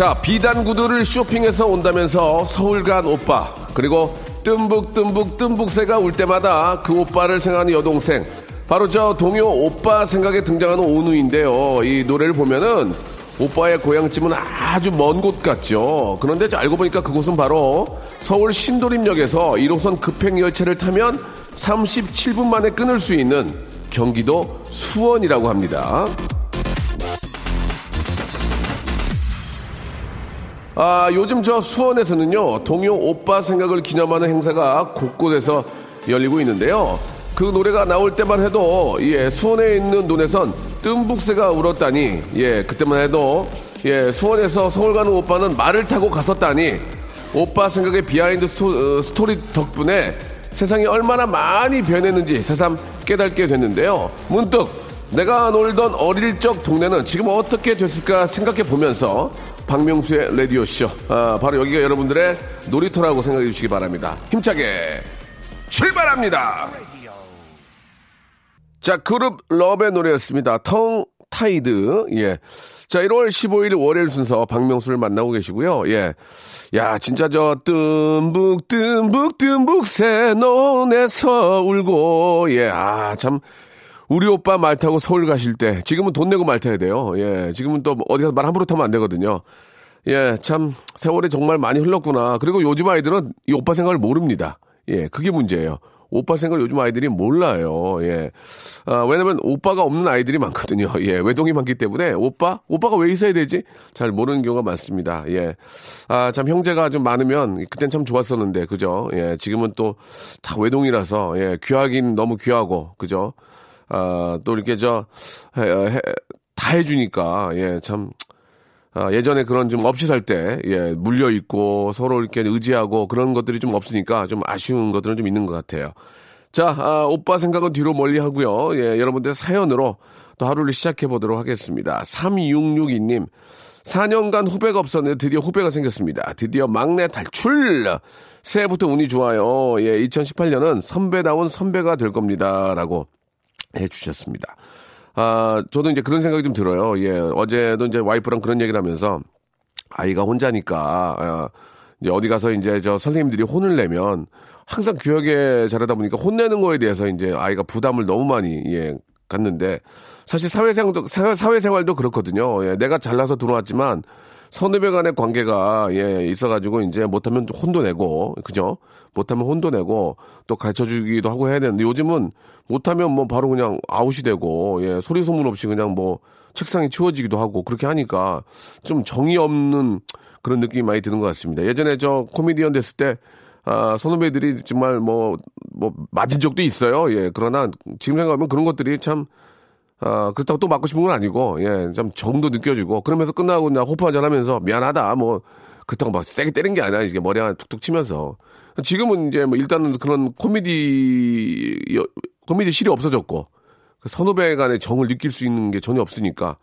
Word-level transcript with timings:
자 0.00 0.14
비단 0.14 0.64
구두를 0.64 1.04
쇼핑해서 1.04 1.66
온다면서 1.66 2.42
서울 2.46 2.82
간 2.82 3.06
오빠 3.06 3.54
그리고 3.74 4.18
뜸북 4.42 4.94
뜸북 4.94 5.36
뜸북새가 5.36 5.98
울 5.98 6.12
때마다 6.12 6.80
그 6.82 6.98
오빠를 7.00 7.38
생각하는 7.38 7.74
여동생. 7.74 8.24
바로 8.66 8.88
저 8.88 9.14
동요 9.18 9.44
오빠 9.46 10.06
생각에 10.06 10.42
등장하는 10.42 10.82
온우인데요. 10.82 11.84
이 11.84 12.02
노래를 12.04 12.32
보면은 12.32 12.94
오빠의 13.38 13.76
고향집은 13.80 14.32
아주 14.32 14.90
먼 14.90 15.20
곳 15.20 15.42
같죠. 15.42 16.16
그런데 16.18 16.48
알고 16.50 16.78
보니까 16.78 17.02
그곳은 17.02 17.36
바로 17.36 17.86
서울 18.20 18.54
신도림역에서 18.54 19.50
1호선 19.50 20.00
급행열차를 20.00 20.78
타면 20.78 21.22
37분 21.54 22.46
만에 22.46 22.70
끊을 22.70 22.98
수 22.98 23.12
있는 23.14 23.52
경기도 23.90 24.62
수원이라고 24.70 25.50
합니다 25.50 26.06
아, 30.82 31.10
요즘 31.12 31.42
저 31.42 31.60
수원에서는요, 31.60 32.64
동요 32.64 32.94
오빠 32.94 33.42
생각을 33.42 33.82
기념하는 33.82 34.30
행사가 34.30 34.94
곳곳에서 34.94 35.62
열리고 36.08 36.40
있는데요. 36.40 36.98
그 37.34 37.44
노래가 37.44 37.84
나올 37.84 38.16
때만 38.16 38.42
해도, 38.42 38.96
예, 39.02 39.28
수원에 39.28 39.76
있는 39.76 40.08
논에선 40.08 40.54
뜸북새가 40.80 41.50
울었다니, 41.50 42.22
예, 42.36 42.62
그때만 42.62 42.98
해도, 42.98 43.46
예, 43.84 44.10
수원에서 44.10 44.70
서울 44.70 44.94
가는 44.94 45.12
오빠는 45.12 45.54
말을 45.54 45.86
타고 45.86 46.10
갔었다니, 46.10 46.80
오빠 47.34 47.68
생각의 47.68 48.00
behind 48.00 48.48
스토, 48.48 48.68
어, 48.68 49.02
스토리 49.02 49.38
덕분에 49.52 50.16
세상이 50.52 50.86
얼마나 50.86 51.26
많이 51.26 51.82
변했는지 51.82 52.42
새삼 52.42 52.78
깨닫게 53.04 53.48
됐는데요. 53.48 54.10
문득 54.28 54.66
내가 55.10 55.50
놀던 55.50 55.96
어릴 55.96 56.38
적 56.38 56.62
동네는 56.62 57.04
지금 57.04 57.26
어떻게 57.28 57.76
됐을까 57.76 58.26
생각해 58.26 58.62
보면서 58.62 59.30
박명수의 59.70 60.36
라디오쇼. 60.36 60.90
아, 61.08 61.38
바로 61.40 61.60
여기가 61.60 61.80
여러분들의 61.82 62.36
놀이터라고 62.70 63.22
생각해 63.22 63.46
주시기 63.46 63.68
바랍니다. 63.68 64.16
힘차게 64.30 65.00
출발합니다. 65.68 66.68
자, 68.80 68.96
Grouplove의 68.96 69.92
노래였습니다. 69.92 70.58
Tongue 70.58 71.04
Tied. 71.30 72.06
예. 72.14 72.38
자, 72.88 73.00
1월 73.02 73.28
15일 73.28 73.78
월요일 73.78 74.08
순서 74.08 74.44
박명수를 74.44 74.98
만나고 74.98 75.30
계시고요. 75.30 75.88
예. 75.88 76.14
야, 76.74 76.98
진짜 76.98 77.28
저 77.28 77.54
뜸북 77.64 78.66
뜸북 78.66 79.38
뜸북 79.38 79.86
새논에서 79.86 81.62
울고 81.62 82.48
예. 82.50 82.70
아, 82.70 83.14
참 83.14 83.38
우리 84.10 84.26
오빠 84.26 84.58
말 84.58 84.76
타고 84.76 84.98
서울 84.98 85.24
가실 85.24 85.54
때 85.54 85.80
지금은 85.84 86.12
돈 86.12 86.28
내고 86.28 86.44
말 86.44 86.58
타야 86.58 86.76
돼요. 86.76 87.12
예. 87.16 87.52
지금은 87.54 87.84
또 87.84 87.96
어디 88.08 88.24
가서 88.24 88.32
말 88.32 88.44
함부로 88.44 88.64
타면 88.64 88.84
안 88.84 88.90
되거든요. 88.90 89.40
예, 90.06 90.36
참 90.40 90.74
세월이 90.96 91.28
정말 91.28 91.58
많이 91.58 91.78
흘렀구나. 91.78 92.38
그리고 92.38 92.62
요즘 92.62 92.88
아이들은 92.88 93.32
이 93.46 93.52
오빠 93.52 93.74
생각을 93.74 93.98
모릅니다. 93.98 94.58
예, 94.88 95.08
그게 95.08 95.30
문제예요. 95.30 95.78
오빠 96.12 96.36
생각을 96.36 96.64
요즘 96.64 96.80
아이들이 96.80 97.08
몰라요. 97.08 98.02
예. 98.02 98.32
아, 98.84 99.04
왜냐면 99.04 99.38
오빠가 99.42 99.82
없는 99.82 100.08
아이들이 100.08 100.38
많거든요. 100.38 100.90
예, 101.02 101.18
외동이 101.18 101.52
많기 101.52 101.76
때문에 101.76 102.12
오빠? 102.14 102.58
오빠가 102.66 102.96
왜 102.96 103.12
있어야 103.12 103.32
되지? 103.32 103.62
잘 103.94 104.10
모르는 104.10 104.42
경우가 104.42 104.62
많습니다. 104.62 105.22
예. 105.28 105.54
아, 106.08 106.32
참 106.32 106.48
형제가 106.48 106.88
좀 106.90 107.04
많으면 107.04 107.64
그땐 107.70 107.90
참 107.90 108.04
좋았었는데, 108.04 108.66
그죠? 108.66 109.08
예, 109.12 109.36
지금은 109.38 109.72
또 109.76 109.94
다 110.42 110.56
외동이라서, 110.58 111.38
예, 111.38 111.58
귀하긴 111.62 112.16
너무 112.16 112.36
귀하고, 112.36 112.94
그죠? 112.98 113.34
아, 113.88 114.40
또 114.42 114.54
이렇게 114.54 114.74
저, 114.74 115.06
해, 115.56 115.62
해, 115.62 116.00
다 116.56 116.76
해주니까, 116.76 117.50
예, 117.54 117.78
참, 117.82 118.10
아, 118.92 119.12
예전에 119.12 119.44
그런 119.44 119.68
좀 119.68 119.84
없이 119.84 120.06
살 120.06 120.20
때, 120.20 120.58
예, 120.64 120.94
물려 120.96 121.30
있고 121.30 121.92
서로 121.92 122.20
이렇게 122.20 122.42
의지하고 122.44 123.06
그런 123.06 123.34
것들이 123.34 123.60
좀 123.60 123.74
없으니까 123.74 124.26
좀 124.26 124.40
아쉬운 124.44 124.90
것들은 124.90 125.16
좀 125.16 125.28
있는 125.28 125.46
것 125.46 125.54
같아요. 125.54 125.92
자, 126.50 126.74
아, 126.76 127.06
오빠 127.08 127.38
생각은 127.38 127.72
뒤로 127.72 127.94
멀리 127.94 128.18
하고요. 128.18 128.76
예, 128.76 128.98
여러분들 128.98 129.34
사연으로 129.34 129.96
또 130.38 130.46
하루를 130.46 130.72
시작해 130.72 131.06
보도록 131.06 131.38
하겠습니다. 131.38 132.02
3662님. 132.04 133.28
4년간 133.84 134.50
후배가 134.50 134.78
없었는데 134.78 135.18
드디어 135.18 135.40
후배가 135.40 135.70
생겼습니다. 135.70 136.32
드디어 136.34 136.66
막내 136.66 137.06
탈출! 137.06 137.86
새해부터 138.42 138.86
운이 138.88 139.08
좋아요. 139.08 139.80
예, 139.80 140.00
2018년은 140.06 140.82
선배다운 140.82 141.48
선배가 141.48 141.96
될 141.96 142.10
겁니다. 142.10 142.74
라고 142.74 143.06
해 143.76 143.86
주셨습니다. 143.86 144.56
아, 145.14 145.62
저도 145.70 145.90
이제 145.90 146.00
그런 146.00 146.22
생각이 146.22 146.42
좀 146.42 146.52
들어요. 146.52 146.98
예, 147.02 147.18
어제도 147.18 147.86
이제 147.86 147.98
와이프랑 147.98 148.40
그런 148.40 148.60
얘기를 148.60 148.78
하면서 148.78 149.20
아이가 149.90 150.22
혼자니까, 150.22 151.16
아, 151.18 151.48
이제 152.00 152.10
어디 152.10 152.28
가서 152.28 152.52
이제 152.52 152.80
저 152.80 152.96
선생님들이 152.98 153.42
혼을 153.42 153.76
내면 153.76 154.26
항상 154.66 154.96
귀하게 155.00 155.68
자라다 155.68 155.94
보니까 155.94 156.16
혼내는 156.16 156.60
거에 156.60 156.78
대해서 156.78 157.08
이제 157.08 157.32
아이가 157.32 157.62
부담을 157.62 158.06
너무 158.06 158.24
많이, 158.24 158.62
예, 158.66 158.96
갖는데 159.28 159.80
사실 160.26 160.48
사회생활도, 160.48 161.06
사회생활도 161.06 161.94
그렇거든요. 161.94 162.64
예, 162.64 162.76
내가 162.76 162.98
잘나서 162.98 163.36
들어왔지만 163.36 164.02
선후배 164.50 164.90
간의 164.90 165.14
관계가 165.14 165.88
예 165.92 166.26
있어가지고 166.26 166.82
이제 166.82 167.06
못하면 167.06 167.46
혼도 167.48 167.82
내고 167.82 168.34
그죠? 168.44 168.78
못하면 169.14 169.46
혼도 169.46 169.70
내고 169.70 170.16
또 170.46 170.56
가르쳐 170.56 170.84
주기도 170.84 171.30
하고 171.30 171.48
해야 171.48 171.58
되는데 171.58 171.84
요즘은 171.84 172.32
못하면 172.66 173.12
뭐 173.12 173.26
바로 173.26 173.48
그냥 173.48 173.80
아웃이 173.88 174.22
되고 174.22 174.80
예 174.82 175.00
소리 175.00 175.24
소문 175.24 175.46
없이 175.46 175.66
그냥 175.66 175.92
뭐 175.92 176.18
책상에 176.54 176.88
치워지기도 176.88 177.38
하고 177.38 177.62
그렇게 177.62 177.86
하니까 177.86 178.42
좀 178.82 179.04
정이 179.04 179.36
없는 179.36 180.00
그런 180.42 180.60
느낌이 180.60 180.82
많이 180.82 181.00
드는 181.00 181.20
것 181.20 181.26
같습니다. 181.26 181.62
예전에 181.64 181.96
저 181.96 182.26
코미디언 182.32 182.72
됐을 182.72 182.96
때 182.96 183.16
아, 183.64 183.96
선후배들이 183.98 184.62
정말 184.64 185.00
뭐, 185.00 185.36
뭐, 185.72 185.92
맞은 186.10 186.40
적도 186.40 186.62
있어요. 186.62 187.12
예. 187.12 187.30
그러나 187.32 187.68
지금 187.98 188.18
생각하면 188.18 188.48
그런 188.48 188.64
것들이 188.64 188.98
참 188.98 189.26
아, 190.00 190.32
그렇다고 190.32 190.58
또 190.58 190.66
맞고 190.66 190.86
싶은 190.86 191.02
건 191.02 191.10
아니고, 191.12 191.62
예, 191.62 191.92
좀 191.92 192.10
정도 192.14 192.48
느껴지고, 192.48 193.02
그러면서 193.02 193.32
끝나고 193.32 193.66
그냥 193.66 193.84
호프 193.84 194.04
한잔 194.04 194.24
하면서 194.24 194.58
미안하다, 194.60 195.14
뭐, 195.16 195.42
그렇다고 195.86 196.10
막 196.10 196.24
세게 196.24 196.52
때린 196.52 196.72
게 196.72 196.80
아니라 196.80 197.02
이게 197.02 197.20
머리 197.20 197.38
하나 197.38 197.52
툭툭 197.52 197.82
치면서. 197.82 198.36
지금은 198.82 199.28
이제 199.28 199.44
뭐 199.44 199.58
일단은 199.58 199.98
그런 199.98 200.32
코미디, 200.32 201.98
코미디 202.46 202.72
실이 202.72 202.88
없어졌고, 202.90 203.48
그 204.00 204.08
선후배 204.08 204.56
간의 204.56 204.78
정을 204.78 205.08
느낄 205.08 205.30
수 205.30 205.44
있는 205.44 205.70
게 205.70 205.80
전혀 205.80 206.00
없으니까, 206.00 206.56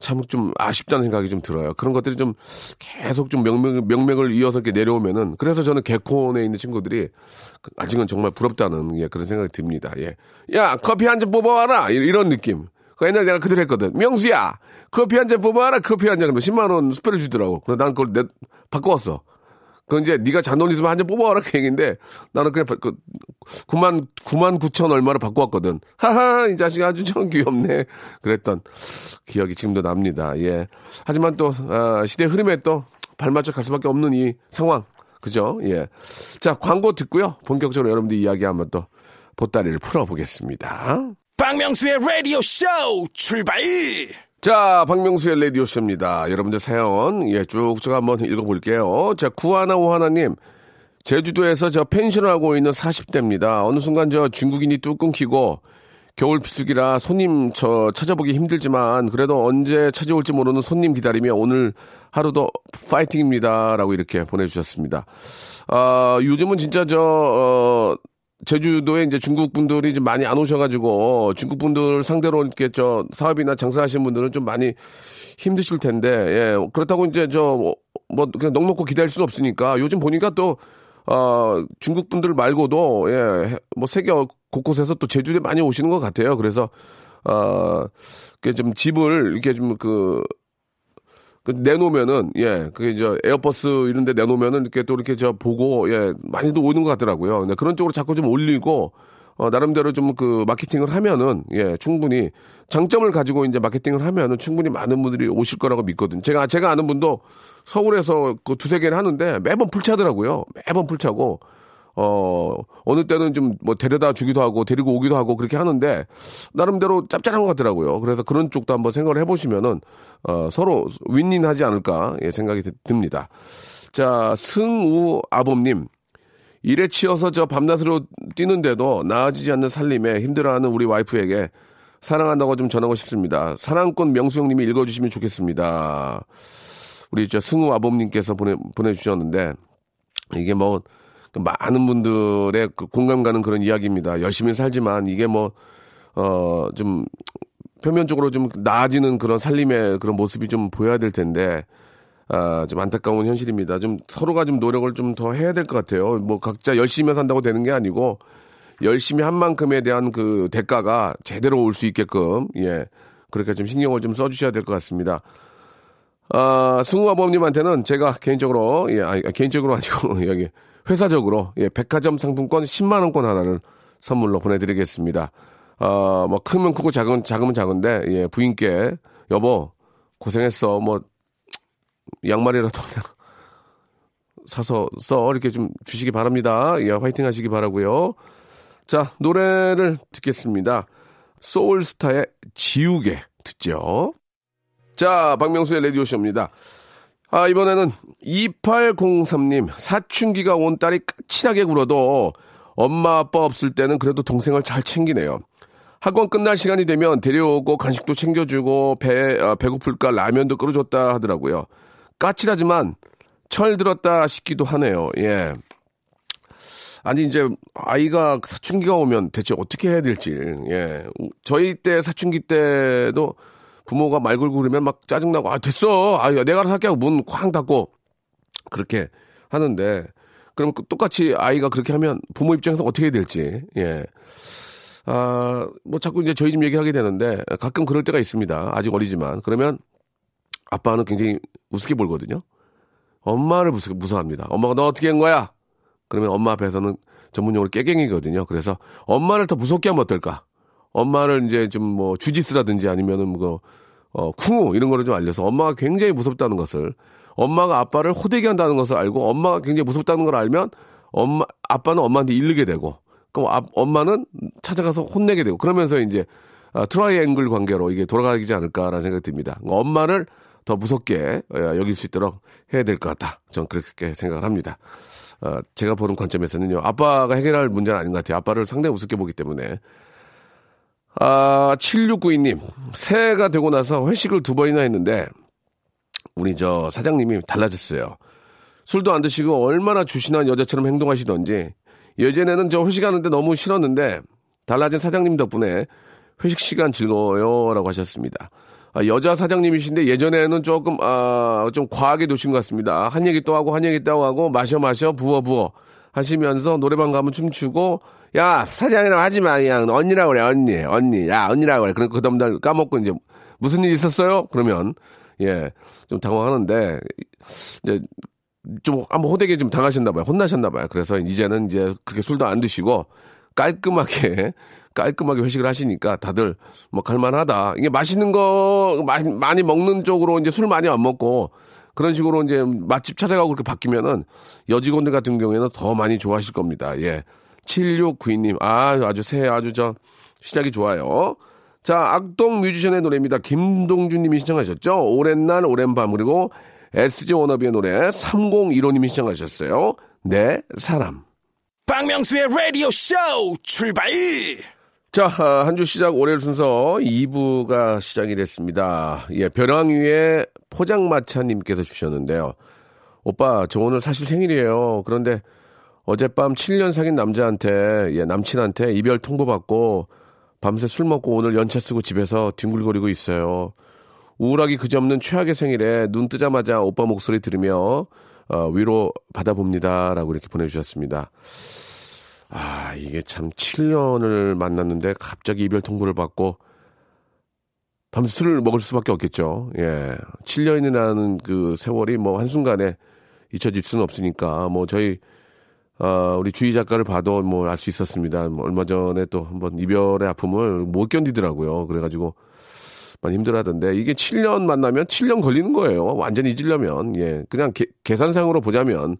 참 0.00 0.20
좀 0.28 0.52
아쉽다는 0.58 1.04
생각이 1.04 1.28
좀 1.28 1.40
들어요. 1.40 1.72
그런 1.74 1.92
것들이 1.92 2.16
좀 2.16 2.34
계속 2.78 3.30
좀 3.30 3.42
명맥, 3.42 3.86
명맥을 3.86 4.32
이어서 4.32 4.58
이렇게 4.60 4.72
내려오면은, 4.72 5.36
그래서 5.38 5.62
저는 5.62 5.82
개콘에 5.82 6.44
있는 6.44 6.58
친구들이 6.58 7.08
아직은 7.76 8.06
정말 8.06 8.30
부럽다는, 8.32 8.98
예, 8.98 9.08
그런 9.08 9.26
생각이 9.26 9.50
듭니다. 9.52 9.92
예. 9.98 10.16
야, 10.54 10.76
커피 10.76 11.06
한 11.06 11.18
잔 11.20 11.30
뽑아와라! 11.30 11.90
이런 11.90 12.28
느낌. 12.28 12.66
그 12.96 13.06
옛날에 13.06 13.24
내가 13.24 13.38
그대로 13.38 13.60
했거든. 13.62 13.92
명수야! 13.94 14.58
커피 14.90 15.16
한 15.16 15.26
잔 15.28 15.40
뽑아와라! 15.40 15.80
커피 15.80 16.08
한 16.08 16.18
잔. 16.18 16.26
그러면 16.32 16.40
10만원 16.40 16.92
수배를 16.92 17.18
주더라고. 17.18 17.60
그래서 17.60 17.76
난 17.82 17.94
그걸 17.94 18.12
내, 18.12 18.22
바꿔왔어. 18.70 19.22
그건 19.86 20.02
이제 20.02 20.16
네가 20.16 20.40
잔돈 20.42 20.70
있으면 20.70 20.90
한 20.90 20.98
잔 20.98 21.06
뽑아와라 21.06 21.40
그 21.40 21.58
얘기인데 21.58 21.96
나는 22.32 22.52
그냥 22.52 22.66
그 22.80 22.94
9만 23.66 24.06
9만 24.24 24.58
9천 24.58 24.90
얼마를 24.90 25.18
바꿔왔거든. 25.18 25.80
하하 25.98 26.46
이 26.48 26.56
자식 26.56 26.82
아주 26.82 27.04
참 27.04 27.28
귀엽네. 27.28 27.84
그랬던 28.22 28.62
기억이 29.26 29.54
지금도 29.54 29.82
납니다. 29.82 30.32
예. 30.38 30.66
하지만 31.04 31.36
또 31.36 31.52
아, 31.68 32.04
시대 32.06 32.24
흐름에 32.24 32.56
또 32.62 32.84
발맞춰 33.18 33.52
갈 33.52 33.62
수밖에 33.64 33.88
없는 33.88 34.14
이 34.14 34.32
상황. 34.48 34.84
그죠? 35.20 35.58
예. 35.64 35.86
자 36.40 36.54
광고 36.54 36.92
듣고요. 36.92 37.36
본격적으로 37.44 37.90
여러분들 37.90 38.16
이야기 38.16 38.44
한번 38.44 38.68
또 38.70 38.86
보따리를 39.36 39.78
풀어보겠습니다. 39.78 41.10
박명수의 41.36 41.98
라디오 41.98 42.40
쇼 42.40 42.64
출발! 43.12 43.60
자, 44.44 44.84
박명수의 44.86 45.40
라디오쇼입니다. 45.40 46.30
여러분들 46.30 46.60
사연, 46.60 47.30
예, 47.30 47.46
쭉쭉 47.46 47.94
한번 47.94 48.20
읽어볼게요. 48.20 49.14
자, 49.16 49.30
구하나 49.30 49.74
오하나님. 49.74 50.36
제주도에서 51.02 51.70
저 51.70 51.84
펜션을 51.84 52.28
하고 52.28 52.54
있는 52.54 52.70
40대입니다. 52.70 53.66
어느 53.66 53.80
순간 53.80 54.10
저 54.10 54.28
중국인이 54.28 54.76
뚝 54.76 54.98
끊기고 54.98 55.62
겨울 56.16 56.40
비수기라 56.40 56.98
손님 56.98 57.54
저 57.54 57.90
찾아보기 57.94 58.34
힘들지만 58.34 59.08
그래도 59.08 59.46
언제 59.46 59.90
찾아올지 59.90 60.34
모르는 60.34 60.60
손님 60.60 60.92
기다리며 60.92 61.34
오늘 61.34 61.72
하루도 62.10 62.50
파이팅입니다라고 62.90 63.94
이렇게 63.94 64.24
보내주셨습니다. 64.24 65.06
아 65.68 66.18
요즘은 66.22 66.58
진짜 66.58 66.84
저 66.84 67.00
어, 67.00 67.96
제주도에 68.46 69.04
이제 69.04 69.18
중국 69.18 69.52
분들이 69.52 69.94
좀 69.94 70.04
많이 70.04 70.26
안 70.26 70.38
오셔가지고 70.38 71.34
중국 71.34 71.58
분들 71.58 72.02
상대로 72.02 72.42
이렇게 72.42 72.68
저 72.68 73.04
사업이나 73.12 73.54
장사하시는 73.54 74.02
분들은 74.02 74.32
좀 74.32 74.44
많이 74.44 74.74
힘드실 75.38 75.78
텐데 75.78 76.08
예 76.08 76.68
그렇다고 76.72 77.06
이제 77.06 77.28
저 77.28 77.74
뭐 78.14 78.26
그냥 78.26 78.52
넉넉고 78.52 78.84
기다릴 78.84 79.10
수는 79.10 79.24
없으니까 79.24 79.78
요즘 79.80 79.98
보니까 80.00 80.30
또 80.30 80.56
어, 81.06 81.62
중국 81.80 82.08
분들 82.08 82.32
말고도, 82.32 83.10
예, 83.10 83.58
뭐 83.76 83.86
세계 83.86 84.10
곳곳에서 84.50 84.94
또 84.94 85.06
제주도에 85.06 85.38
많이 85.38 85.60
오시는 85.60 85.90
것 85.90 86.00
같아요. 86.00 86.34
그래서, 86.38 86.70
어, 87.28 87.84
좀 88.56 88.72
집을 88.72 89.32
이렇게 89.32 89.52
좀 89.52 89.76
그, 89.76 89.76
그 89.76 90.22
내놓으면은, 91.52 92.32
예, 92.36 92.70
그게 92.72 92.90
이제 92.90 93.18
에어버스 93.24 93.88
이런 93.88 94.04
데 94.04 94.12
내놓으면은 94.14 94.62
이렇게 94.62 94.82
또 94.82 94.94
이렇게 94.94 95.14
저 95.16 95.32
보고, 95.32 95.92
예, 95.92 96.14
많이도 96.22 96.62
오는 96.62 96.82
것 96.82 96.90
같더라고요. 96.90 97.40
근데 97.40 97.54
그런 97.54 97.76
쪽으로 97.76 97.92
자꾸 97.92 98.14
좀 98.14 98.26
올리고, 98.26 98.92
어, 99.36 99.50
나름대로 99.50 99.92
좀 99.92 100.14
그 100.14 100.44
마케팅을 100.46 100.90
하면은, 100.94 101.44
예, 101.52 101.76
충분히 101.78 102.30
장점을 102.68 103.10
가지고 103.10 103.44
이제 103.44 103.58
마케팅을 103.58 104.04
하면은 104.04 104.38
충분히 104.38 104.70
많은 104.70 105.02
분들이 105.02 105.28
오실 105.28 105.58
거라고 105.58 105.82
믿거든요. 105.82 106.22
제가, 106.22 106.46
제가 106.46 106.70
아는 106.70 106.86
분도 106.86 107.20
서울에서 107.64 108.36
그 108.44 108.56
두세 108.56 108.78
개를 108.78 108.96
하는데 108.96 109.38
매번 109.40 109.68
풀차더라고요. 109.70 110.44
매번 110.66 110.86
풀차고, 110.86 111.40
어, 111.96 112.56
어느 112.84 113.06
때는 113.06 113.32
좀 113.34 113.56
뭐 113.62 113.74
데려다 113.74 114.12
주기도 114.12 114.42
하고 114.42 114.64
데리고 114.64 114.94
오기도 114.94 115.16
하고 115.16 115.36
그렇게 115.36 115.56
하는데 115.56 116.06
나름대로 116.52 117.06
짭짤한 117.08 117.42
것 117.42 117.48
같더라고요. 117.48 118.00
그래서 118.00 118.22
그런 118.22 118.50
쪽도 118.50 118.74
한번 118.74 118.92
생각을 118.92 119.18
해보시면은, 119.22 119.80
어, 120.24 120.48
서로 120.50 120.86
윈윈 121.08 121.44
하지 121.44 121.64
않을까, 121.64 122.16
예, 122.22 122.30
생각이 122.30 122.62
듭니다. 122.84 123.28
자, 123.92 124.34
승우 124.36 125.22
아범님. 125.30 125.86
일에 126.62 126.88
치여서 126.88 127.30
저 127.30 127.44
밤낮으로 127.46 128.00
뛰는데도 128.34 129.02
나아지지 129.04 129.52
않는 129.52 129.68
살림에 129.68 130.20
힘들어하는 130.20 130.70
우리 130.70 130.86
와이프에게 130.86 131.50
사랑한다고 132.00 132.56
좀 132.56 132.68
전하고 132.70 132.94
싶습니다. 132.94 133.54
사랑꾼 133.58 134.12
명수 134.12 134.40
형님이 134.40 134.64
읽어주시면 134.64 135.10
좋겠습니다. 135.10 136.24
우리 137.10 137.28
저 137.28 137.38
승우 137.40 137.72
아범님께서 137.72 138.34
보내, 138.34 138.56
보내주셨는데 138.74 139.52
이게 140.36 140.54
뭐 140.54 140.82
많은 141.34 141.86
분들의 141.86 142.70
그 142.76 142.86
공감 142.86 143.22
가는 143.22 143.42
그런 143.42 143.62
이야기입니다. 143.62 144.20
열심히 144.20 144.54
살지만 144.54 145.06
이게 145.06 145.26
뭐, 145.26 145.52
어, 146.14 146.68
좀 146.74 147.04
표면적으로 147.82 148.30
좀 148.30 148.48
나아지는 148.56 149.18
그런 149.18 149.38
살림의 149.38 149.98
그런 149.98 150.16
모습이 150.16 150.48
좀 150.48 150.70
보여야 150.70 150.96
될 150.98 151.10
텐데 151.10 151.64
아, 152.28 152.66
좀 152.66 152.80
안타까운 152.80 153.26
현실입니다. 153.26 153.78
좀 153.78 153.98
서로가 154.08 154.44
좀 154.46 154.58
노력을 154.58 154.90
좀 154.94 155.14
더 155.14 155.32
해야 155.32 155.52
될 155.52 155.66
것 155.66 155.76
같아요. 155.76 156.18
뭐 156.18 156.38
각자 156.40 156.76
열심히 156.76 157.12
산다고 157.14 157.40
되는 157.42 157.62
게 157.62 157.70
아니고 157.72 158.18
열심히 158.82 159.22
한 159.22 159.34
만큼에 159.34 159.82
대한 159.82 160.10
그 160.12 160.48
대가가 160.50 161.14
제대로 161.24 161.62
올 161.62 161.74
수 161.74 161.86
있게끔 161.86 162.48
예 162.56 162.86
그렇게 163.30 163.52
좀 163.54 163.66
신경을 163.66 164.00
좀 164.00 164.14
써주셔야 164.14 164.50
될 164.52 164.62
것 164.62 164.72
같습니다. 164.74 165.20
아, 166.30 166.80
승우아범님한테는 166.84 167.84
제가 167.84 168.14
개인적으로 168.14 168.88
예 168.90 169.02
아니, 169.02 169.22
개인적으로 169.34 169.74
아니고 169.74 170.24
여기 170.30 170.48
회사적으로 170.88 171.52
예 171.56 171.68
백화점 171.68 172.18
상품권 172.18 172.64
10만 172.64 173.00
원권 173.02 173.24
하나를 173.24 173.60
선물로 174.00 174.40
보내드리겠습니다. 174.40 175.30
아, 175.78 176.26
뭐 176.28 176.38
크면 176.44 176.74
크고 176.74 176.90
작은 176.90 177.24
작으면 177.24 177.54
작은데 177.54 178.04
예 178.08 178.26
부인께 178.26 178.96
여보 179.30 179.72
고생했어 180.18 180.80
뭐 180.80 181.00
양말이라도 182.26 182.82
그냥 182.82 183.04
사서 184.46 184.88
써 185.00 185.30
이렇게 185.30 185.50
좀 185.50 185.70
주시기 185.84 186.10
바랍니다. 186.10 186.76
예, 186.80 186.90
화이팅 186.90 187.24
하시기 187.24 187.48
바라고요. 187.48 188.14
자, 188.86 189.12
노래를 189.18 189.98
듣겠습니다. 190.12 190.86
소울스타의 191.40 192.26
지우개 192.54 193.22
듣죠. 193.42 194.12
자, 194.96 195.36
박명수의 195.36 195.82
라디오쇼입니다. 195.82 196.50
아, 197.34 197.48
이번에는 197.48 197.90
2803님, 198.24 199.68
사춘기가 199.76 200.54
온 200.54 200.78
딸이 200.78 201.00
까칠하게 201.04 201.64
굴어도 201.64 202.32
엄마 202.76 203.18
아빠 203.18 203.40
없을 203.40 203.74
때는 203.74 203.98
그래도 203.98 204.22
동생을 204.22 204.62
잘 204.62 204.84
챙기네요. 204.84 205.40
학원 206.00 206.28
끝날 206.28 206.56
시간이 206.56 206.84
되면 206.84 207.20
데려오고 207.20 207.76
간식도 207.76 208.14
챙겨주고 208.14 208.98
배, 209.00 209.36
아, 209.40 209.56
배고플까 209.56 210.12
라면도 210.12 210.56
끓여줬다 210.56 211.14
하더라고요. 211.14 211.64
까칠하지만 212.20 212.94
철 213.48 213.76
들었다 213.78 214.28
싶기도 214.28 214.64
하네요. 214.64 215.10
예. 215.18 215.54
아니 217.02 217.24
이제 217.24 217.48
아이가 217.74 218.38
사춘기가 218.46 218.94
오면 218.94 219.30
대체 219.30 219.56
어떻게 219.58 219.88
해야 219.88 220.02
될지. 220.02 220.30
예. 220.68 221.04
저희 221.42 221.74
때 221.74 222.00
사춘기 222.00 222.38
때도 222.38 223.34
부모가 223.86 224.20
말 224.20 224.36
걸고 224.38 224.56
그러면 224.56 224.84
막 224.84 225.06
짜증나고 225.06 225.50
아 225.50 225.58
됐어. 225.58 226.16
아 226.18 226.30
내가 226.30 226.60
알아서 226.60 226.72
할게 226.72 226.86
하고 226.86 226.96
문 226.98 227.24
쾅 227.24 227.52
닫고 227.52 227.90
그렇게 228.70 229.08
하는데 229.50 230.06
그럼 230.54 230.72
똑같이 230.88 231.34
아이가 231.36 231.68
그렇게 231.68 231.92
하면 231.92 232.20
부모 232.34 232.54
입장에서 232.54 232.84
어떻게 232.84 233.04
해야 233.06 233.10
될지. 233.10 233.62
예. 233.76 234.04
아, 235.06 235.66
뭐 235.84 235.98
자꾸 235.98 236.22
이제 236.22 236.32
저희 236.32 236.50
집 236.50 236.62
얘기하게 236.64 236.92
되는데 236.92 237.42
가끔 237.60 237.84
그럴 237.84 238.04
때가 238.04 238.18
있습니다. 238.18 238.70
아직 238.74 238.94
어리지만. 238.94 239.40
그러면 239.42 239.78
아빠는 240.70 241.04
굉장히 241.04 241.38
우습게 241.70 241.94
보거든요. 241.94 242.40
엄마를 243.20 243.70
무서, 243.70 243.92
무서 243.94 244.14
워합니다. 244.16 244.46
엄마가 244.48 244.74
너 244.74 244.86
어떻게 244.86 245.08
한 245.08 245.18
거야? 245.18 245.52
그러면 246.08 246.30
엄마 246.30 246.52
앞에서는 246.52 246.96
전문용어로 247.32 247.68
깨갱이거든요. 247.70 248.44
그래서 248.46 248.78
엄마를 249.06 249.46
더 249.46 249.56
무섭게 249.56 249.88
하면 249.90 250.02
어떨까? 250.02 250.44
엄마를 250.94 251.44
이제 251.44 251.68
좀 251.68 251.82
뭐 251.84 252.16
주짓수라든지 252.16 252.88
아니면은 252.88 253.28
뭐, 253.28 253.60
어, 254.12 254.30
쿵우 254.32 254.74
이런 254.74 254.88
거를 254.90 255.04
좀 255.04 255.14
알려서 255.14 255.44
엄마가 255.44 255.74
굉장히 255.74 256.12
무섭다는 256.12 256.56
것을 256.56 256.94
엄마가 257.36 257.78
아빠를 257.80 258.12
호되게 258.12 258.46
한다는 258.46 258.76
것을 258.76 258.96
알고 258.96 259.28
엄마가 259.28 259.60
굉장히 259.60 259.82
무섭다는 259.82 260.24
걸 260.24 260.34
알면 260.36 260.70
엄마, 261.12 261.44
아빠는 261.68 262.02
엄마한테 262.02 262.32
일르게 262.34 262.64
되고 262.64 262.96
그럼 263.32 263.50
아, 263.50 263.60
엄마는 263.74 264.24
찾아가서 264.62 265.02
혼내게 265.02 265.44
되고 265.44 265.56
그러면서 265.58 265.98
이제 265.98 266.24
아, 266.72 266.86
트라이앵글 266.86 267.48
관계로 267.50 267.90
이게 267.90 268.04
돌아가지 268.06 268.52
않을까라는 268.54 269.02
생각이 269.02 269.22
듭니다. 269.22 269.58
엄마를 269.68 270.26
더 270.64 270.76
무섭게 270.76 271.42
어, 271.52 271.58
여길 271.58 271.94
수 271.94 272.06
있도록 272.06 272.40
해야 272.72 272.82
될 272.84 272.96
것 272.96 273.10
같다. 273.10 273.40
저는 273.50 273.66
그렇게 273.68 274.14
생각을 274.14 274.44
합니다. 274.44 274.78
어, 275.40 275.58
제가 275.74 275.94
보는 275.96 276.16
관점에서는요. 276.16 276.80
아빠가 276.82 277.34
해결할 277.34 277.68
문제는 277.68 277.98
아닌 278.00 278.12
것 278.12 278.18
같아요. 278.18 278.38
아빠를 278.38 278.64
상당히 278.66 278.94
우습게 278.94 279.16
보기 279.16 279.32
때문에. 279.32 279.78
아, 281.20 281.76
7692님. 281.78 282.60
새해가 282.94 283.48
되고 283.48 283.70
나서 283.70 284.08
회식을 284.08 284.42
두 284.42 284.54
번이나 284.54 284.82
했는데, 284.82 285.26
우리 286.34 286.54
저 286.56 286.90
사장님이 286.90 287.42
달라졌어요. 287.46 288.16
술도 288.84 289.12
안 289.12 289.22
드시고 289.22 289.64
얼마나 289.64 290.04
주신한 290.04 290.48
여자처럼 290.48 290.86
행동하시던지, 290.86 291.70
예전에는 292.18 292.70
저 292.70 292.84
회식하는데 292.84 293.28
너무 293.28 293.56
싫었는데, 293.56 294.20
달라진 294.66 294.98
사장님 294.98 295.36
덕분에 295.36 295.86
회식 296.42 296.58
시간 296.58 296.92
즐거워요. 296.92 297.74
라고 297.74 297.88
하셨습니다. 297.88 298.50
아, 298.92 299.04
여자 299.06 299.34
사장님이신데 299.34 300.06
예전에는 300.06 300.62
조금 300.62 300.96
아, 301.00 301.68
좀 301.72 301.86
과하게 301.88 302.26
노신 302.26 302.52
것 302.52 302.58
같습니다. 302.58 303.08
한 303.08 303.26
얘기 303.26 303.40
또 303.40 303.54
하고 303.54 303.74
한 303.74 303.84
얘기 303.84 304.02
또 304.02 304.22
하고 304.24 304.48
마셔 304.48 304.78
마셔 304.78 305.12
부어 305.12 305.40
부어 305.40 305.72
하시면서 306.12 306.76
노래방 306.76 307.10
가면 307.10 307.32
춤추고 307.32 308.00
야 308.36 308.64
사장이랑 308.66 309.18
하지 309.18 309.40
마 309.40 309.56
그냥 309.58 309.88
언니라고 309.88 310.30
그래 310.30 310.40
언니 310.42 310.76
언니 310.84 311.28
야 311.28 311.48
언니라고 311.48 311.82
그래 311.82 311.92
그러니까 311.92 312.14
그다음날 312.14 312.58
까먹고 312.58 312.98
이제 312.98 313.12
무슨 313.58 313.84
일 313.84 313.92
있었어요? 313.92 314.46
그러면 314.48 314.94
예 315.40 315.70
좀 316.08 316.20
당황하는데 316.20 317.00
이제 317.82 318.00
좀 318.82 319.02
한번 319.10 319.30
호되게 319.30 319.56
좀 319.56 319.70
당하셨나 319.70 320.12
봐요 320.12 320.24
혼나셨나 320.26 320.70
봐요 320.70 320.86
그래서 320.90 321.18
이제는 321.18 321.66
이제 321.68 321.92
그렇게 322.04 322.22
술도 322.22 322.46
안 322.46 322.60
드시고 322.60 323.06
깔끔하게 323.54 324.52
깔끔하게 324.94 325.42
회식을 325.42 325.66
하시니까 325.66 326.16
다들 326.16 326.54
뭐 326.92 327.02
갈만하다. 327.02 327.74
이게 327.78 327.88
맛있는 327.88 328.30
거 328.30 329.02
많이, 329.04 329.28
많이 329.28 329.64
먹는 329.64 330.04
쪽으로 330.04 330.38
이제 330.38 330.52
술 330.52 330.68
많이 330.68 330.88
안 330.88 331.02
먹고 331.02 331.50
그런 331.94 332.12
식으로 332.12 332.44
이제 332.44 332.62
맛집 332.64 333.16
찾아가고 333.18 333.48
그렇게 333.48 333.64
바뀌면은 333.64 334.24
여직원들 334.68 335.10
같은 335.10 335.36
경우에는 335.38 335.70
더 335.74 335.96
많이 335.96 336.16
좋아하실 336.16 336.52
겁니다. 336.52 336.96
예. 337.00 337.24
7692님, 337.66 338.56
아, 338.60 339.00
아주 339.04 339.22
새, 339.22 339.46
아주 339.48 339.72
저, 339.72 339.94
시작이 340.40 340.70
좋아요. 340.70 341.36
자, 341.82 342.14
악동 342.14 342.60
뮤지션의 342.60 343.02
노래입니다. 343.02 343.38
김동준 343.38 344.22
님이 344.22 344.38
신청하셨죠? 344.38 345.16
오랜 345.16 345.46
날, 345.46 345.66
오랜 345.66 345.94
밤. 345.94 346.10
그리고 346.12 346.50
SG 346.94 347.34
워너비의 347.34 347.72
노래 347.72 348.08
301호님이 348.08 349.08
신청하셨어요. 349.08 349.94
내 350.22 350.60
사람. 350.78 351.24
박명수의 351.86 352.46
라디오 352.48 352.90
쇼 352.90 353.14
출발! 353.62 354.10
자, 355.12 355.26
아, 355.26 355.66
한주 355.66 355.84
시작 355.84 356.16
월요일 356.16 356.40
순서 356.40 356.96
2부가 357.00 358.00
시작이 358.00 358.34
됐습니다. 358.34 359.26
예, 359.32 359.48
벼랑 359.48 359.90
위에 359.90 360.46
포장마차님께서 360.70 361.82
주셨는데요. 361.82 362.54
오빠, 363.22 363.66
저 363.68 363.80
오늘 363.80 364.00
사실 364.00 364.26
생일이에요. 364.26 365.02
그런데 365.04 365.40
어젯밤 366.04 366.54
7년 366.54 366.92
사귄 366.92 367.14
남자한테, 367.14 368.10
예, 368.12 368.24
남친한테 368.24 368.92
이별 368.92 369.18
통보받고 369.18 370.08
밤새 370.60 370.86
술 370.86 371.06
먹고 371.06 371.34
오늘 371.34 371.54
연차 371.54 371.80
쓰고 371.80 372.02
집에서 372.02 372.52
뒹굴거리고 372.56 373.08
있어요. 373.08 373.72
우울하기 374.38 374.76
그지없는 374.78 375.20
최악의 375.20 375.54
생일에 375.54 376.08
눈 376.10 376.28
뜨자마자 376.28 376.80
오빠 376.80 377.04
목소리 377.04 377.40
들으며 377.40 378.06
어, 378.48 378.68
위로 378.68 379.12
받아봅니다. 379.32 380.14
라고 380.14 380.32
이렇게 380.32 380.48
보내주셨습니다. 380.48 381.30
아, 382.50 382.94
이게 382.96 383.22
참 383.22 383.50
7년을 383.50 384.54
만났는데 384.54 385.14
갑자기 385.18 385.64
이별 385.64 385.80
통보를 385.80 386.14
받고 386.14 386.58
밤 388.10 388.26
술을 388.26 388.60
먹을 388.60 388.80
수밖에 388.80 389.12
없겠죠. 389.12 389.72
예. 389.78 390.16
7년이라는 390.44 391.42
그 391.42 391.74
세월이 391.76 392.18
뭐 392.18 392.38
한순간에 392.38 392.96
잊혀질 393.52 393.82
수는 393.82 394.04
없으니까 394.04 394.68
뭐 394.68 394.86
저희 394.86 395.18
어, 395.98 396.36
우리 396.40 396.50
주희 396.52 396.72
작가를 396.72 397.04
봐도 397.04 397.42
뭐 397.42 397.68
알 397.68 397.76
수 397.76 397.90
있었습니다. 397.90 398.48
뭐 398.48 398.64
얼마 398.64 398.84
전에 398.84 399.26
또 399.26 399.44
한번 399.44 399.78
이별의 399.78 400.28
아픔을 400.30 400.80
못 400.80 401.08
견디더라고요. 401.08 401.86
그래가지고 401.86 402.34
많이 403.22 403.36
힘들어하던데 403.36 403.96
이게 403.96 404.12
7년 404.12 404.62
만나면 404.64 405.06
7년 405.06 405.40
걸리는 405.42 405.72
거예요. 405.72 406.04
완전히 406.16 406.50
잊으려면 406.50 407.16
예 407.16 407.44
그냥 407.48 407.72
게, 407.72 407.86
계산상으로 408.04 408.60
보자면 408.60 409.16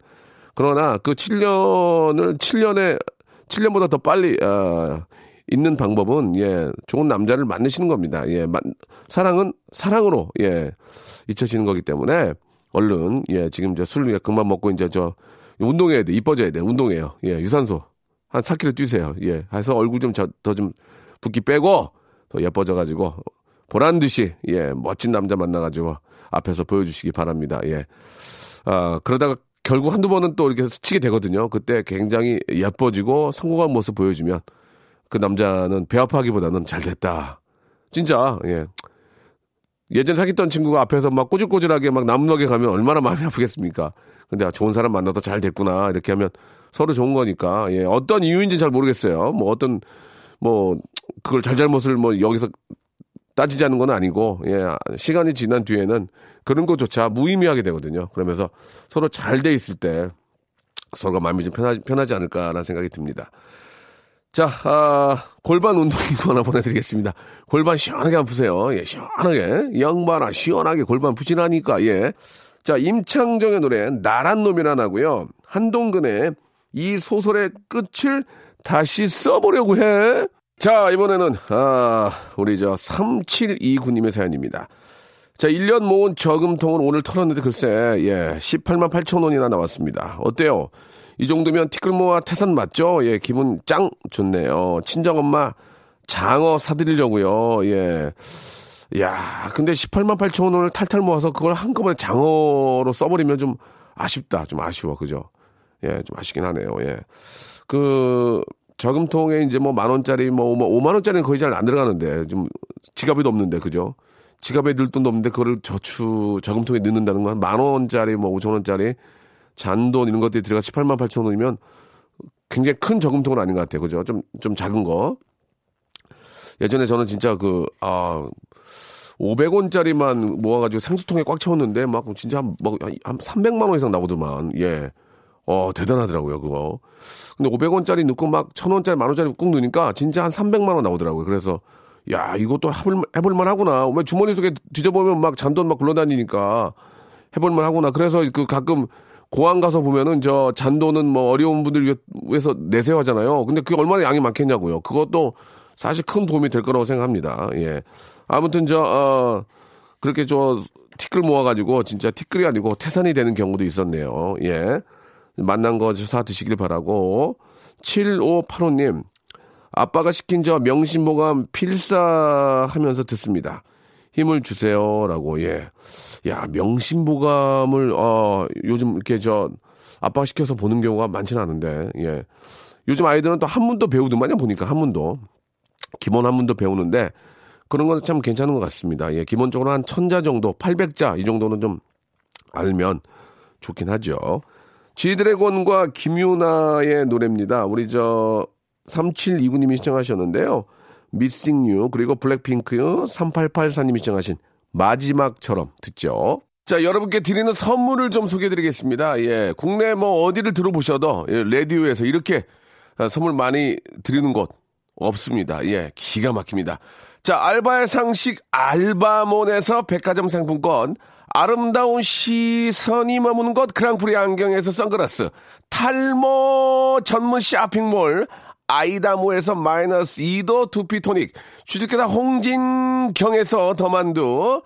그러나 0.53 0.97
그 0.97 1.13
7년을 1.13 2.37
7년에 2.37 2.99
7년보다 3.47 3.89
더 3.89 3.97
빨리 3.97 4.37
어, 4.43 5.03
있는 5.51 5.77
방법은 5.77 6.35
예 6.37 6.71
좋은 6.87 7.07
남자를 7.07 7.45
만나시는 7.45 7.87
겁니다. 7.87 8.27
예 8.27 8.45
만, 8.45 8.61
사랑은 9.07 9.53
사랑으로 9.71 10.29
예 10.41 10.71
잊혀지는 11.27 11.65
거기 11.65 11.81
때문에 11.81 12.33
얼른 12.73 13.23
예 13.29 13.49
지금 13.49 13.71
이제 13.71 13.85
술 13.85 14.19
그만 14.19 14.47
먹고 14.47 14.71
이제 14.71 14.89
저 14.89 15.15
운동해야 15.59 16.03
돼 16.03 16.13
이뻐져야 16.13 16.51
돼 16.51 16.59
운동해요. 16.59 17.15
예 17.23 17.39
유산소 17.39 17.83
한 18.27 18.41
4km 18.41 18.75
뛰세요. 18.75 19.15
예 19.23 19.45
해서 19.53 19.75
얼굴 19.75 19.99
좀더좀 19.99 20.73
붓기 21.21 21.41
빼고 21.41 21.91
더 22.29 22.41
예뻐져 22.41 22.73
가지고 22.73 23.15
보란 23.69 23.99
듯이 23.99 24.33
예 24.47 24.73
멋진 24.75 25.11
남자 25.11 25.35
만나가지고 25.35 25.97
앞에서 26.31 26.63
보여주시기 26.63 27.11
바랍니다. 27.11 27.59
예. 27.65 27.85
아 28.65 28.99
그러다가 29.03 29.35
결국 29.63 29.93
한두 29.93 30.09
번은 30.09 30.35
또 30.35 30.47
이렇게 30.47 30.67
스치게 30.67 30.99
되거든요. 30.99 31.49
그때 31.49 31.83
굉장히 31.85 32.39
예뻐지고 32.49 33.31
성공한 33.31 33.71
모습 33.71 33.95
보여주면 33.95 34.41
그 35.09 35.17
남자는 35.17 35.87
배 35.87 35.97
아파하기보다는 35.97 36.65
잘 36.65 36.81
됐다. 36.81 37.41
진짜 37.91 38.37
예. 38.45 38.67
예전 39.91 40.15
사귀던 40.15 40.49
친구가 40.49 40.81
앞에서 40.81 41.09
막 41.11 41.29
꼬질꼬질하게 41.29 41.91
막 41.91 42.05
나무나게 42.05 42.47
가면 42.47 42.69
얼마나 42.69 43.01
마음이 43.01 43.23
아프겠습니까? 43.25 43.93
근데 44.29 44.45
아, 44.45 44.51
좋은 44.51 44.73
사람 44.73 44.91
만나서 44.91 45.21
잘 45.21 45.39
됐구나 45.41 45.89
이렇게 45.91 46.11
하면 46.11 46.29
서로 46.71 46.93
좋은 46.93 47.13
거니까 47.13 47.71
예 47.71 47.83
어떤 47.85 48.23
이유인지는 48.23 48.59
잘 48.59 48.69
모르겠어요. 48.69 49.31
뭐 49.31 49.51
어떤 49.51 49.81
뭐 50.39 50.77
그걸 51.23 51.41
잘잘못을 51.41 51.95
뭐 51.97 52.19
여기서 52.19 52.49
따지자는 53.35 53.77
건 53.77 53.91
아니고 53.91 54.41
예 54.47 54.67
시간이 54.97 55.33
지난 55.33 55.63
뒤에는 55.63 56.07
그런 56.43 56.65
것조차 56.65 57.09
무의미하게 57.09 57.61
되거든요. 57.63 58.07
그러면서 58.09 58.49
서로 58.89 59.07
잘 59.07 59.41
돼 59.41 59.53
있을 59.53 59.75
때 59.75 60.09
서로가 60.95 61.19
마음이 61.19 61.43
좀 61.43 61.53
편하지, 61.53 61.79
편하지 61.81 62.13
않을까라는 62.13 62.63
생각이 62.63 62.89
듭니다. 62.89 63.29
자, 64.35 64.51
아, 64.65 65.23
골반 65.43 65.77
운동이거 65.77 66.31
하나 66.31 66.43
보내드리겠습니다. 66.43 67.13
골반 67.47 67.77
시원하게 67.77 68.17
한번 68.17 68.25
푸세요. 68.25 68.77
예, 68.77 68.83
시원하게. 68.83 69.79
양반아, 69.79 70.33
시원하게 70.33 70.83
골반 70.83 71.15
푸시라니까, 71.15 71.81
예. 71.83 72.11
자, 72.61 72.75
임창정의 72.75 73.61
노래, 73.61 73.89
나란 73.89 74.43
놈이라 74.43 74.75
나고요 74.75 75.29
한동근의 75.47 76.33
이 76.73 76.97
소설의 76.97 77.51
끝을 77.69 78.25
다시 78.61 79.07
써보려고 79.07 79.77
해. 79.77 80.27
자, 80.59 80.91
이번에는, 80.91 81.35
아, 81.47 82.11
우리 82.35 82.59
저 82.59 82.75
3729님의 82.75 84.11
사연입니다. 84.11 84.67
자, 85.37 85.47
1년 85.47 85.85
모은 85.85 86.13
저금통을 86.17 86.81
오늘 86.83 87.01
털었는데 87.01 87.39
글쎄, 87.39 87.69
예, 87.99 88.37
18만 88.37 88.89
8천 88.89 89.23
원이나 89.23 89.47
나왔습니다. 89.47 90.17
어때요? 90.19 90.71
이 91.17 91.27
정도면 91.27 91.69
티끌모아 91.69 92.21
태산 92.21 92.53
맞죠? 92.55 93.05
예, 93.05 93.17
기분 93.19 93.59
짱 93.65 93.89
좋네요. 94.09 94.81
친정엄마 94.85 95.53
장어 96.07 96.57
사드리려고요. 96.59 97.65
예. 97.67 98.13
야, 98.99 99.49
근데 99.55 99.73
18만 99.73 100.17
8천 100.17 100.43
원을 100.53 100.69
탈탈 100.69 101.01
모아서 101.01 101.31
그걸 101.31 101.53
한꺼번에 101.53 101.95
장어로 101.95 102.91
써버리면 102.93 103.37
좀 103.37 103.55
아쉽다. 103.95 104.45
좀 104.45 104.59
아쉬워. 104.59 104.95
그죠? 104.95 105.29
예, 105.83 106.01
좀 106.03 106.17
아쉽긴 106.17 106.43
하네요. 106.45 106.75
예. 106.81 106.97
그, 107.67 108.43
저금통에 108.77 109.41
이제 109.43 109.57
뭐 109.57 109.71
만 109.73 109.89
원짜리 109.89 110.29
뭐 110.29 110.53
5만 110.55 110.93
원짜리는 110.93 111.23
거의 111.23 111.39
잘 111.39 111.53
안 111.53 111.63
들어가는데 111.63 112.27
좀 112.27 112.45
지갑에도 112.93 113.29
없는데 113.29 113.59
그죠? 113.59 113.95
지갑에 114.41 114.73
들 114.73 114.87
돈도 114.91 115.07
없는데 115.09 115.29
그거를 115.29 115.59
저축 115.61 116.41
저금통에 116.43 116.79
넣는다는 116.79 117.23
건 117.23 117.39
만 117.39 117.57
원짜리 117.59 118.15
뭐 118.17 118.29
5천 118.37 118.51
원짜리 118.51 118.93
잔돈 119.55 120.07
이런 120.07 120.19
것들이 120.19 120.41
들어가 120.41 120.61
18만 120.61 120.97
8천 120.97 121.25
원이면 121.25 121.57
굉장히 122.49 122.77
큰 122.79 122.99
저금통은 122.99 123.39
아닌 123.39 123.55
것 123.55 123.61
같아요. 123.61 123.81
그죠? 123.81 124.03
좀, 124.03 124.21
좀 124.41 124.55
작은 124.55 124.83
거. 124.83 125.17
예전에 126.61 126.85
저는 126.85 127.05
진짜 127.05 127.35
그, 127.35 127.65
아, 127.81 128.29
500원짜리만 129.19 130.41
모아가지고 130.41 130.79
생수통에 130.79 131.23
꽉 131.23 131.39
채웠는데 131.39 131.85
막 131.85 132.05
진짜 132.15 132.39
한, 132.39 132.55
막, 132.61 132.73
한 133.03 133.17
300만 133.17 133.61
원 133.61 133.75
이상 133.75 133.91
나오더만. 133.91 134.53
예. 134.57 134.91
어, 135.47 135.71
대단하더라고요, 135.75 136.41
그거. 136.41 136.79
근데 137.37 137.49
500원짜리 137.49 138.03
넣고 138.05 138.27
막 138.27 138.53
1000원짜리, 138.53 138.95
만원짜리 138.95 139.31
꾹 139.37 139.49
넣으니까 139.51 139.93
진짜 139.93 140.23
한 140.23 140.31
300만 140.31 140.73
원 140.73 140.83
나오더라고요. 140.83 141.23
그래서 141.25 141.61
야, 142.11 142.35
이것도 142.35 142.71
해볼, 142.73 143.01
해볼만 143.15 143.47
하구나. 143.47 143.87
왜 143.87 144.03
주머니 144.03 144.33
속에 144.35 144.53
뒤져보면 144.73 145.21
막 145.21 145.37
잔돈 145.37 145.67
막 145.67 145.77
굴러다니니까 145.77 146.73
해볼만 147.35 147.63
하구나. 147.65 147.91
그래서 147.91 148.23
그 148.33 148.45
가끔 148.45 148.87
공항 149.31 149.59
가서 149.59 149.81
보면은 149.81 150.21
저 150.21 150.51
잔돈은 150.55 151.05
뭐 151.05 151.31
어려운 151.31 151.63
분들 151.63 151.95
위해서 152.27 152.55
내세요 152.57 152.99
하잖아요. 152.99 153.45
근데 153.45 153.61
그게 153.61 153.79
얼마나 153.79 154.03
양이 154.03 154.19
많겠냐고요. 154.19 154.81
그것도 154.81 155.33
사실 155.75 156.03
큰 156.05 156.25
도움이 156.25 156.49
될 156.49 156.61
거라고 156.61 156.85
생각합니다. 156.85 157.49
예. 157.55 157.81
아무튼 158.27 158.65
저, 158.65 158.81
어, 158.81 159.45
그렇게 159.99 160.25
저 160.25 160.59
티끌 160.97 161.21
모아가지고 161.21 161.83
진짜 161.83 162.11
티끌이 162.11 162.45
아니고 162.45 162.75
태산이 162.75 163.13
되는 163.13 163.33
경우도 163.33 163.63
있었네요. 163.65 164.35
예. 164.43 164.79
만난 165.37 165.77
거 165.77 165.93
사 165.93 166.23
드시길 166.23 166.55
바라고. 166.55 167.37
7585님, 167.81 169.03
아빠가 169.71 170.11
시킨 170.13 170.43
저 170.43 170.59
명심보감 170.59 171.47
필사하면서 171.51 173.03
듣습니다. 173.03 173.63
힘을 174.15 174.41
주세요라고 174.41 175.41
예. 175.43 175.69
야 176.27 176.47
명심보감을 176.51 177.93
어 177.95 178.47
요즘 178.63 178.95
이렇게 178.95 179.19
저 179.19 179.49
아빠가 180.01 180.25
시켜서 180.25 180.55
보는 180.55 180.81
경우가 180.81 181.07
많지는 181.07 181.41
않은데 181.41 181.89
예. 181.99 182.23
요즘 182.87 183.05
아이들은 183.05 183.39
또 183.39 183.45
한문도 183.45 183.87
배우더만요 183.87 184.37
보니까 184.37 184.65
한문도 184.65 185.19
기본 185.99 186.25
한문도 186.25 186.55
배우는데 186.55 187.11
그런 187.67 187.87
건 187.87 188.01
참 188.01 188.21
괜찮은 188.21 188.53
것 188.53 188.59
같습니다. 188.61 189.13
예, 189.13 189.23
기본적으로 189.23 189.71
한 189.71 189.83
천자 189.85 190.21
정도, 190.21 190.53
800자 190.53 191.19
이 191.19 191.25
정도는 191.25 191.59
좀 191.61 191.79
알면 192.53 193.01
좋긴 193.59 193.89
하죠. 193.89 194.41
지드래곤과 194.95 195.87
김유나의 195.87 197.07
노래입니다. 197.07 197.65
우리 197.65 197.87
저 197.87 198.47
3729님이 198.87 199.75
시청하셨는데요. 199.77 200.65
미싱 201.15 201.67
유 201.67 201.89
그리고 201.89 202.15
블랙핑크 202.15 203.05
3884님이 203.07 203.99
시청하신 203.99 204.35
마지막처럼 204.71 205.71
듣죠. 205.81 206.41
자, 206.65 206.83
여러분께 206.83 207.21
드리는 207.21 207.51
선물을 207.53 208.09
좀 208.09 208.27
소개해 208.27 208.49
드리겠습니다. 208.49 209.19
예, 209.21 209.53
국내 209.55 209.93
뭐 209.93 210.23
어디를 210.23 210.53
들어보셔도 210.53 211.27
예, 211.29 211.43
라디오에서 211.43 212.05
이렇게 212.05 212.43
아, 212.97 213.07
선물 213.07 213.33
많이 213.33 213.77
드리는 214.03 214.33
곳 214.33 214.49
없습니다. 214.95 215.65
예, 215.65 215.91
기가 215.95 216.33
막힙니다. 216.33 216.79
자, 217.23 217.39
알바의 217.39 217.87
상식 217.87 218.39
알바몬에서 218.51 219.83
백화점 219.83 220.27
상품권 220.27 220.95
아름다운 221.33 222.01
시선이 222.01 223.19
머무는 223.19 223.53
곳 223.53 223.73
그랑프리 223.73 224.15
안경에서 224.15 224.71
선글라스 224.71 225.29
탈모 225.69 227.01
전문 227.03 227.39
쇼핑몰 227.41 228.27
아이다모에서 228.67 229.55
마이너스 229.55 230.21
2도 230.21 230.71
두피토닉, 230.71 231.33
주식회사 231.65 232.05
홍진경에서 232.05 233.75
더만두, 233.75 234.61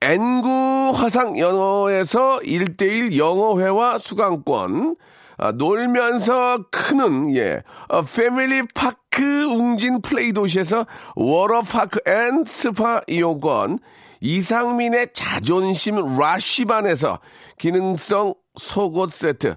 엔구 0.00 0.92
화상 0.94 1.38
영어에서 1.38 2.40
1대1 2.40 3.16
영어회화 3.16 3.98
수강권, 3.98 4.96
아, 5.38 5.52
놀면서 5.52 6.64
크는, 6.70 7.34
예, 7.36 7.62
어, 7.88 8.02
패밀리 8.02 8.62
팍 8.74 9.02
파크 9.12 9.44
웅진 9.44 10.00
플레이 10.00 10.32
도시에서 10.32 10.86
워터파크 11.14 12.00
and 12.06 12.44
스파 12.46 13.02
이용권, 13.06 13.78
이상민의 14.20 15.08
자존심 15.12 15.96
라쉬반에서 16.18 17.20
기능성 17.58 18.34
속옷 18.56 19.12
세트, 19.12 19.54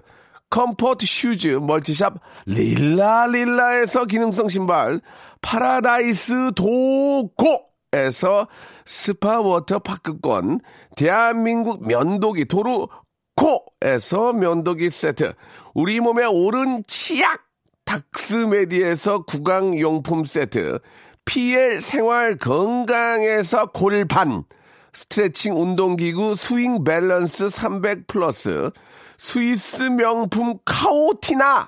comfort 0.50 1.06
shoes 1.06 1.48
multi 1.62 1.91
shop 1.91 2.14
릴라릴라에서 2.46 4.04
기능성 4.06 4.48
신발, 4.48 5.00
파라다이스 5.42 6.52
도고에서 6.54 8.48
스파 8.84 9.40
워터 9.40 9.80
파크권, 9.80 10.60
대한민국 10.96 11.86
면도기 11.86 12.46
도루코에서 12.46 14.32
면도기 14.32 14.90
세트, 14.90 15.34
우리 15.74 16.00
몸의 16.00 16.26
옳은 16.26 16.82
치약 16.86 17.44
닥스메디에서 17.84 19.24
구강용품 19.24 20.24
세트, 20.24 20.78
PL 21.24 21.80
생활 21.80 22.36
건강에서 22.36 23.66
골반, 23.72 24.44
스트레칭 24.96 25.60
운동기구 25.60 26.34
스윙 26.36 26.82
밸런스 26.82 27.50
300 27.50 28.06
플러스, 28.06 28.70
스위스 29.18 29.82
명품 29.82 30.56
카오티나에서 30.64 31.66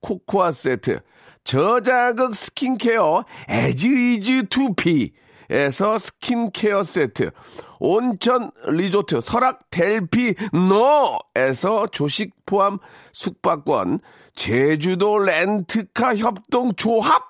코코아 0.00 0.52
세트, 0.52 1.00
저자극 1.44 2.34
스킨케어 2.34 3.24
에즈이즈 3.50 4.46
투피에서 4.48 5.98
스킨케어 5.98 6.84
세트, 6.84 7.32
온천 7.80 8.50
리조트 8.66 9.20
설악 9.20 9.68
델피 9.68 10.36
노에서 10.54 11.86
조식 11.88 12.32
포함 12.46 12.78
숙박권, 13.12 14.00
제주도 14.34 15.18
렌트카 15.18 16.16
협동 16.16 16.74
조합 16.76 17.29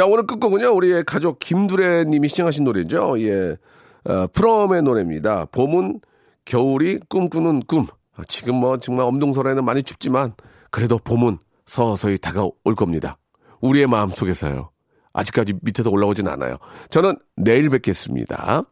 자, 0.00 0.06
오늘 0.06 0.26
끝곡은요, 0.26 0.74
우리의 0.74 1.04
가족 1.04 1.40
김두래 1.40 2.04
님이 2.04 2.30
시청하신 2.30 2.64
노래죠. 2.64 3.20
예. 3.20 3.58
어, 4.04 4.26
프롬의 4.32 4.80
노래입니다. 4.80 5.44
봄은 5.52 6.00
겨울이 6.46 7.00
꿈꾸는 7.10 7.64
꿈. 7.66 7.84
아, 8.16 8.22
지금 8.26 8.54
뭐 8.54 8.80
정말 8.80 9.04
엄동설에는 9.04 9.62
많이 9.62 9.82
춥지만 9.82 10.32
그래도 10.70 10.96
봄은 10.96 11.36
서서히 11.66 12.16
다가올 12.16 12.74
겁니다. 12.78 13.18
우리의 13.60 13.88
마음 13.88 14.08
속에서요. 14.08 14.70
아직까지 15.12 15.56
밑에서 15.60 15.90
올라오진 15.90 16.28
않아요. 16.28 16.56
저는 16.88 17.18
내일 17.36 17.68
뵙겠습니다. 17.68 18.62